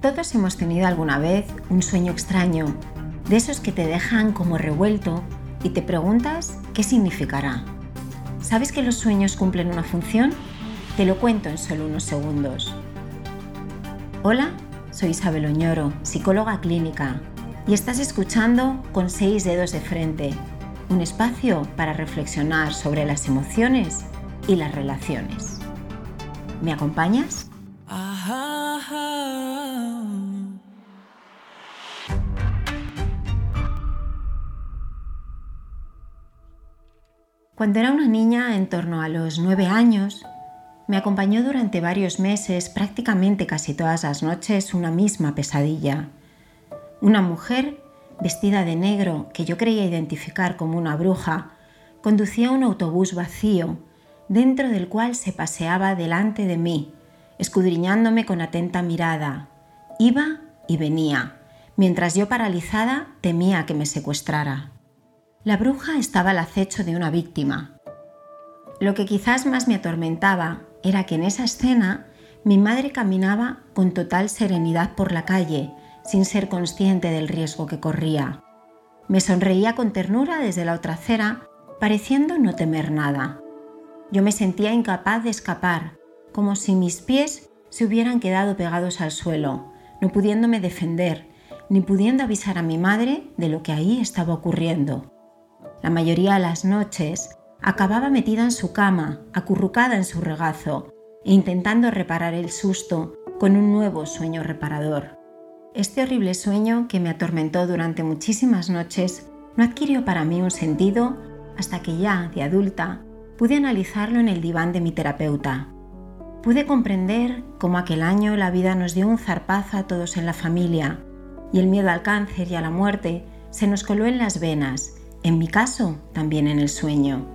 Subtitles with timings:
[0.00, 2.74] Todos hemos tenido alguna vez un sueño extraño,
[3.28, 5.22] de esos que te dejan como revuelto
[5.62, 7.64] y te preguntas qué significará.
[8.40, 10.32] ¿Sabes que los sueños cumplen una función?
[10.96, 12.74] Te lo cuento en solo unos segundos.
[14.22, 14.52] Hola,
[14.90, 17.20] soy Isabel Oñoro, psicóloga clínica,
[17.66, 20.30] y estás escuchando Con seis dedos de frente,
[20.88, 24.06] un espacio para reflexionar sobre las emociones
[24.48, 25.58] y las relaciones.
[26.62, 27.50] ¿Me acompañas?
[37.60, 40.24] Cuando era una niña, en torno a los nueve años,
[40.86, 46.08] me acompañó durante varios meses, prácticamente casi todas las noches, una misma pesadilla.
[47.02, 47.78] Una mujer
[48.18, 51.50] vestida de negro, que yo creía identificar como una bruja,
[52.00, 53.76] conducía un autobús vacío,
[54.30, 56.94] dentro del cual se paseaba delante de mí,
[57.38, 59.50] escudriñándome con atenta mirada.
[59.98, 61.36] Iba y venía,
[61.76, 64.70] mientras yo paralizada temía que me secuestrara.
[65.42, 67.78] La bruja estaba al acecho de una víctima.
[68.78, 72.08] Lo que quizás más me atormentaba era que en esa escena
[72.44, 75.72] mi madre caminaba con total serenidad por la calle,
[76.04, 78.44] sin ser consciente del riesgo que corría.
[79.08, 81.48] Me sonreía con ternura desde la otra acera,
[81.80, 83.40] pareciendo no temer nada.
[84.12, 85.94] Yo me sentía incapaz de escapar,
[86.34, 91.30] como si mis pies se hubieran quedado pegados al suelo, no pudiéndome defender,
[91.70, 95.10] ni pudiendo avisar a mi madre de lo que ahí estaba ocurriendo.
[95.82, 100.92] La mayoría de las noches acababa metida en su cama, acurrucada en su regazo,
[101.24, 105.18] e intentando reparar el susto con un nuevo sueño reparador.
[105.74, 111.16] Este horrible sueño que me atormentó durante muchísimas noches no adquirió para mí un sentido
[111.56, 113.02] hasta que ya, de adulta,
[113.38, 115.68] pude analizarlo en el diván de mi terapeuta.
[116.42, 120.34] Pude comprender cómo aquel año la vida nos dio un zarpazo a todos en la
[120.34, 121.00] familia
[121.52, 124.99] y el miedo al cáncer y a la muerte se nos coló en las venas
[125.22, 127.26] en mi caso, también en el sueño.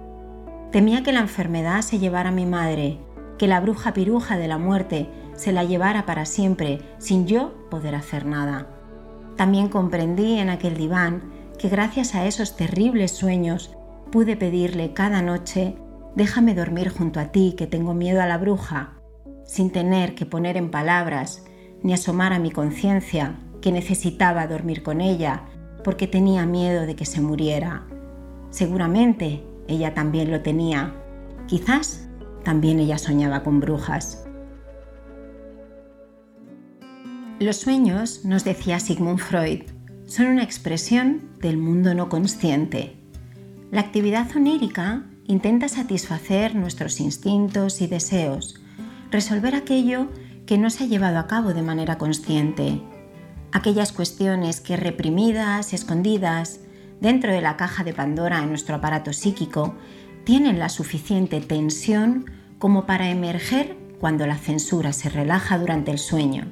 [0.72, 3.00] Temía que la enfermedad se llevara a mi madre,
[3.38, 7.96] que la bruja piruja de la muerte se la llevara para siempre sin yo poder
[7.96, 8.68] hacer nada.
[9.36, 13.76] También comprendí en aquel diván que gracias a esos terribles sueños
[14.12, 15.76] pude pedirle cada noche,
[16.16, 18.94] déjame dormir junto a ti que tengo miedo a la bruja,
[19.46, 21.44] sin tener que poner en palabras
[21.84, 25.44] ni asomar a mi conciencia que necesitaba dormir con ella
[25.86, 27.86] porque tenía miedo de que se muriera.
[28.50, 30.96] Seguramente ella también lo tenía.
[31.46, 32.10] Quizás
[32.44, 34.26] también ella soñaba con brujas.
[37.40, 39.62] Los sueños, nos decía Sigmund Freud,
[40.08, 42.96] son una expresión del mundo no consciente.
[43.70, 48.60] La actividad onírica intenta satisfacer nuestros instintos y deseos,
[49.12, 50.08] resolver aquello
[50.48, 52.82] que no se ha llevado a cabo de manera consciente
[53.56, 56.60] aquellas cuestiones que reprimidas, escondidas,
[57.00, 59.76] dentro de la caja de Pandora en nuestro aparato psíquico,
[60.26, 62.30] tienen la suficiente tensión
[62.60, 66.52] como para emerger cuando la censura se relaja durante el sueño.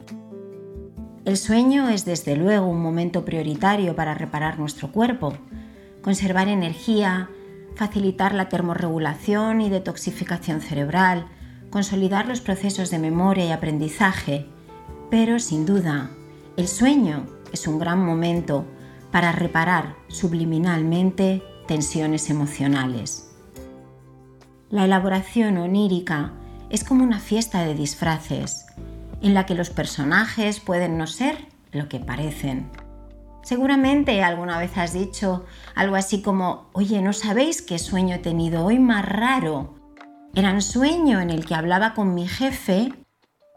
[1.26, 5.34] El sueño es desde luego un momento prioritario para reparar nuestro cuerpo,
[6.02, 7.30] conservar energía,
[7.76, 11.28] facilitar la termorregulación y detoxificación cerebral,
[11.70, 14.48] consolidar los procesos de memoria y aprendizaje,
[15.10, 16.12] pero sin duda
[16.56, 18.66] el sueño es un gran momento
[19.12, 23.32] para reparar subliminalmente tensiones emocionales.
[24.70, 26.34] La elaboración onírica
[26.70, 28.66] es como una fiesta de disfraces,
[29.22, 32.70] en la que los personajes pueden no ser lo que parecen.
[33.44, 38.66] Seguramente alguna vez has dicho algo así como, oye, ¿no sabéis qué sueño he tenido
[38.66, 39.76] hoy más raro?
[40.34, 42.94] Era un sueño en el que hablaba con mi jefe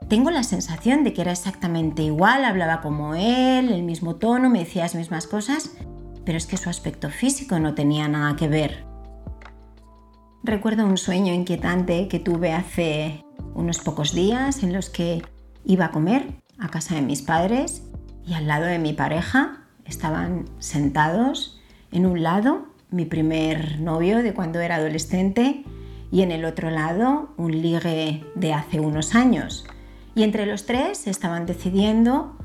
[0.08, 4.60] tengo la sensación de que era exactamente igual, hablaba como él, el mismo tono, me
[4.60, 5.72] decía las mismas cosas,
[6.24, 8.84] pero es que su aspecto físico no tenía nada que ver.
[10.44, 13.24] Recuerdo un sueño inquietante que tuve hace
[13.54, 15.22] unos pocos días en los que
[15.64, 17.82] iba a comer a casa de mis padres
[18.24, 21.60] y al lado de mi pareja estaban sentados
[21.90, 25.64] en un lado mi primer novio de cuando era adolescente
[26.12, 29.66] y en el otro lado un ligue de hace unos años.
[30.16, 32.38] Y entre los tres estaban decidiendo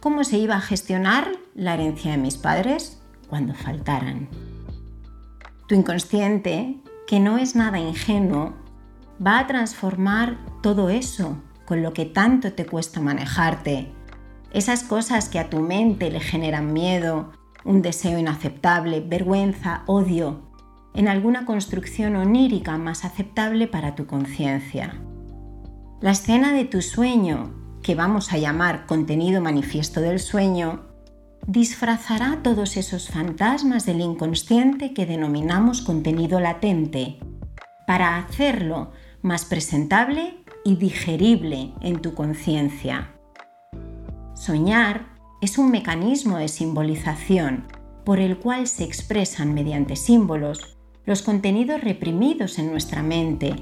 [0.00, 3.00] cómo se iba a gestionar la herencia de mis padres
[3.30, 4.28] cuando faltaran.
[5.66, 6.76] Tu inconsciente,
[7.06, 8.52] que no es nada ingenuo,
[9.26, 13.90] va a transformar todo eso con lo que tanto te cuesta manejarte.
[14.52, 17.32] Esas cosas que a tu mente le generan miedo,
[17.64, 20.42] un deseo inaceptable, vergüenza, odio,
[20.92, 25.00] en alguna construcción onírica más aceptable para tu conciencia.
[26.04, 30.82] La escena de tu sueño que vamos a llamar contenido manifiesto del sueño,
[31.46, 37.16] disfrazará todos esos fantasmas del inconsciente que denominamos contenido latente,
[37.86, 38.92] para hacerlo
[39.22, 43.14] más presentable y digerible en tu conciencia.
[44.34, 45.06] Soñar
[45.40, 47.64] es un mecanismo de simbolización
[48.04, 50.76] por el cual se expresan mediante símbolos
[51.06, 53.56] los contenidos reprimidos en nuestra mente,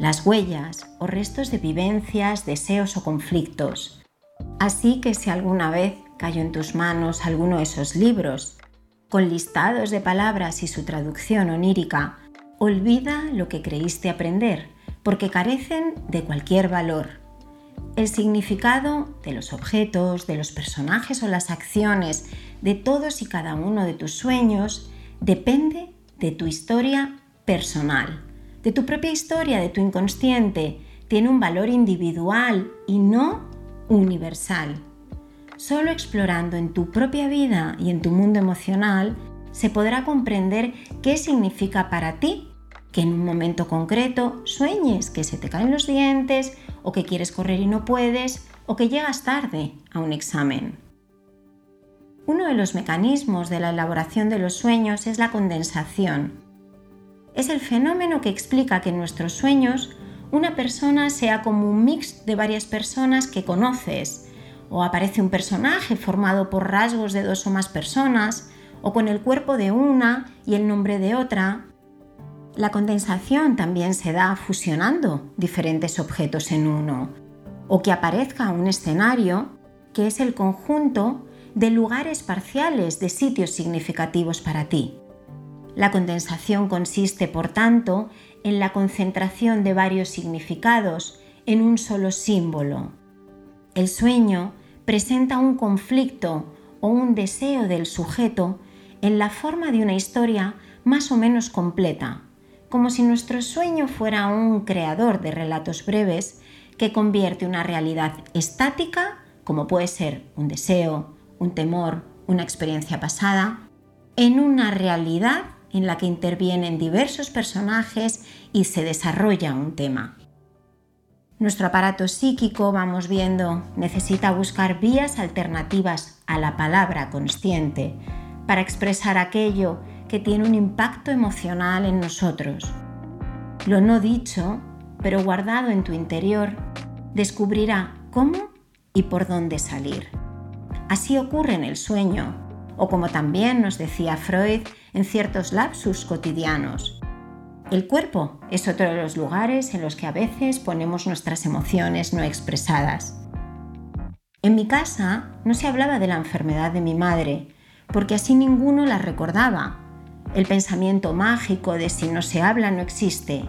[0.00, 4.00] las huellas o restos de vivencias, deseos o conflictos.
[4.58, 8.56] Así que si alguna vez cayó en tus manos alguno de esos libros,
[9.10, 12.18] con listados de palabras y su traducción onírica,
[12.58, 14.70] olvida lo que creíste aprender,
[15.02, 17.20] porque carecen de cualquier valor.
[17.96, 22.24] El significado de los objetos, de los personajes o las acciones
[22.62, 28.29] de todos y cada uno de tus sueños depende de tu historia personal,
[28.62, 30.80] de tu propia historia, de tu inconsciente.
[31.08, 33.48] Tiene un valor individual y no
[33.88, 34.76] universal.
[35.56, 39.16] Solo explorando en tu propia vida y en tu mundo emocional
[39.52, 40.72] se podrá comprender
[41.02, 42.48] qué significa para ti
[42.92, 47.30] que en un momento concreto sueñes que se te caen los dientes o que quieres
[47.30, 50.78] correr y no puedes o que llegas tarde a un examen.
[52.26, 56.49] Uno de los mecanismos de la elaboración de los sueños es la condensación.
[57.34, 59.96] Es el fenómeno que explica que en nuestros sueños
[60.32, 64.28] una persona sea como un mix de varias personas que conoces,
[64.68, 68.50] o aparece un personaje formado por rasgos de dos o más personas,
[68.82, 71.66] o con el cuerpo de una y el nombre de otra,
[72.56, 77.10] la condensación también se da fusionando diferentes objetos en uno,
[77.68, 79.50] o que aparezca un escenario
[79.92, 84.99] que es el conjunto de lugares parciales de sitios significativos para ti.
[85.76, 88.10] La condensación consiste, por tanto,
[88.44, 92.92] en la concentración de varios significados en un solo símbolo.
[93.74, 94.52] El sueño
[94.84, 98.58] presenta un conflicto o un deseo del sujeto
[99.02, 102.22] en la forma de una historia más o menos completa,
[102.68, 106.40] como si nuestro sueño fuera un creador de relatos breves
[106.78, 113.68] que convierte una realidad estática, como puede ser un deseo, un temor, una experiencia pasada,
[114.16, 120.16] en una realidad en la que intervienen diversos personajes y se desarrolla un tema.
[121.38, 127.94] Nuestro aparato psíquico, vamos viendo, necesita buscar vías alternativas a la palabra consciente
[128.46, 132.70] para expresar aquello que tiene un impacto emocional en nosotros.
[133.66, 134.60] Lo no dicho,
[135.02, 136.50] pero guardado en tu interior,
[137.14, 138.50] descubrirá cómo
[138.92, 140.08] y por dónde salir.
[140.88, 144.62] Así ocurre en el sueño, o como también nos decía Freud,
[144.92, 147.00] en ciertos lapsus cotidianos.
[147.70, 152.12] El cuerpo es otro de los lugares en los que a veces ponemos nuestras emociones
[152.12, 153.16] no expresadas.
[154.42, 157.48] En mi casa no se hablaba de la enfermedad de mi madre,
[157.86, 159.78] porque así ninguno la recordaba,
[160.34, 163.44] el pensamiento mágico de si no se habla no existe,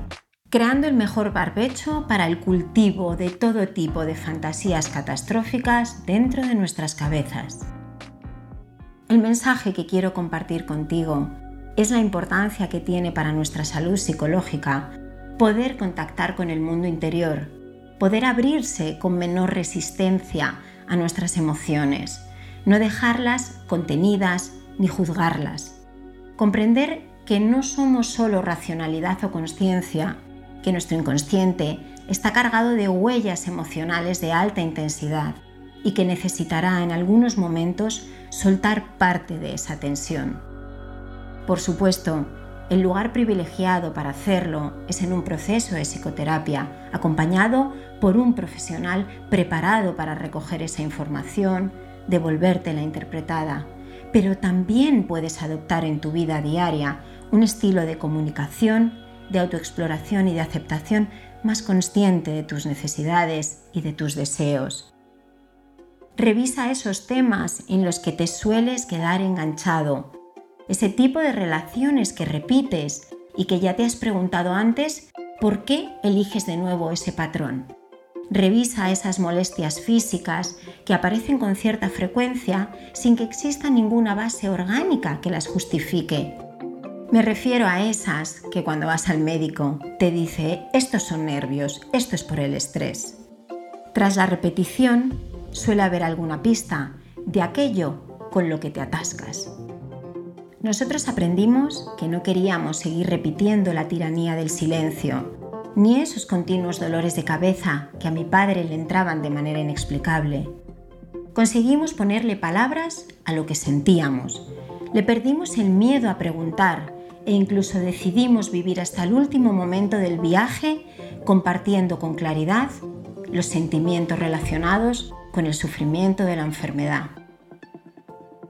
[0.50, 6.56] creando el mejor barbecho para el cultivo de todo tipo de fantasías catastróficas dentro de
[6.56, 7.60] nuestras cabezas.
[9.12, 11.28] El mensaje que quiero compartir contigo
[11.75, 14.90] es la importancia que tiene para nuestra salud psicológica
[15.38, 17.50] poder contactar con el mundo interior,
[18.00, 22.22] poder abrirse con menor resistencia a nuestras emociones,
[22.65, 25.75] no dejarlas contenidas ni juzgarlas.
[26.38, 30.15] Comprender que no somos solo racionalidad o conciencia,
[30.63, 35.36] que nuestro inconsciente está cargado de huellas emocionales de alta intensidad
[35.84, 40.40] y que necesitará en algunos momentos soltar parte de esa tensión.
[41.48, 42.26] Por supuesto,
[42.70, 49.08] el lugar privilegiado para hacerlo es en un proceso de psicoterapia, acompañado por un profesional
[49.30, 51.72] preparado para recoger esa información,
[52.08, 53.66] devolvértela interpretada
[54.12, 57.00] pero también puedes adoptar en tu vida diaria
[57.32, 58.94] un estilo de comunicación,
[59.30, 61.10] de autoexploración y de aceptación
[61.44, 64.94] más consciente de tus necesidades y de tus deseos.
[66.22, 70.12] Revisa esos temas en los que te sueles quedar enganchado,
[70.70, 75.10] ese tipo de relaciones que repites y que ya te has preguntado antes
[75.40, 77.66] por qué eliges de nuevo ese patrón.
[78.30, 85.22] Revisa esas molestias físicas que aparecen con cierta frecuencia sin que exista ninguna base orgánica
[85.22, 86.38] que las justifique.
[87.12, 92.13] Me refiero a esas que cuando vas al médico te dice estos son nervios, esto
[92.13, 93.18] es por el estrés.
[93.96, 96.93] Tras la repetición suele haber alguna pista
[97.25, 99.51] de aquello con lo que te atascas.
[100.62, 105.39] Nosotros aprendimos que no queríamos seguir repitiendo la tiranía del silencio,
[105.75, 110.50] ni esos continuos dolores de cabeza que a mi padre le entraban de manera inexplicable.
[111.34, 114.48] Conseguimos ponerle palabras a lo que sentíamos.
[114.93, 116.93] Le perdimos el miedo a preguntar
[117.25, 120.86] e incluso decidimos vivir hasta el último momento del viaje
[121.24, 122.70] compartiendo con claridad
[123.31, 127.12] los sentimientos relacionados con el sufrimiento de la enfermedad.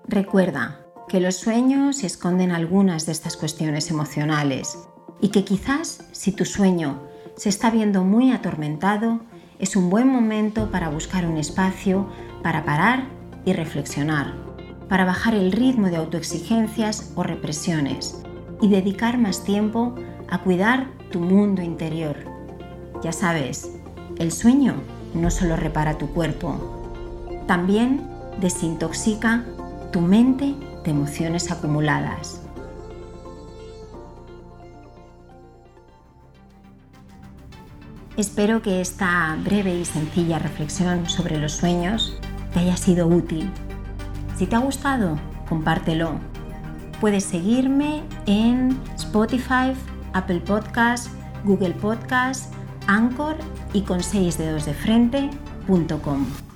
[0.07, 4.77] Recuerda que los sueños esconden algunas de estas cuestiones emocionales
[5.21, 7.01] y que quizás si tu sueño
[7.35, 9.21] se está viendo muy atormentado,
[9.59, 12.09] es un buen momento para buscar un espacio
[12.41, 13.07] para parar
[13.45, 14.33] y reflexionar,
[14.89, 18.21] para bajar el ritmo de autoexigencias o represiones
[18.61, 19.95] y dedicar más tiempo
[20.29, 22.17] a cuidar tu mundo interior.
[23.03, 23.71] Ya sabes,
[24.17, 24.75] el sueño
[25.13, 28.07] no solo repara tu cuerpo, también
[28.39, 29.43] desintoxica
[29.91, 32.41] tu mente de emociones acumuladas.
[38.17, 42.19] Espero que esta breve y sencilla reflexión sobre los sueños
[42.53, 43.49] te haya sido útil.
[44.37, 46.15] Si te ha gustado, compártelo.
[46.99, 49.73] Puedes seguirme en Spotify,
[50.13, 51.09] Apple Podcasts,
[51.45, 52.49] Google Podcasts,
[52.91, 53.37] Anchor
[53.73, 56.50] y con 6 dedos de frente.com.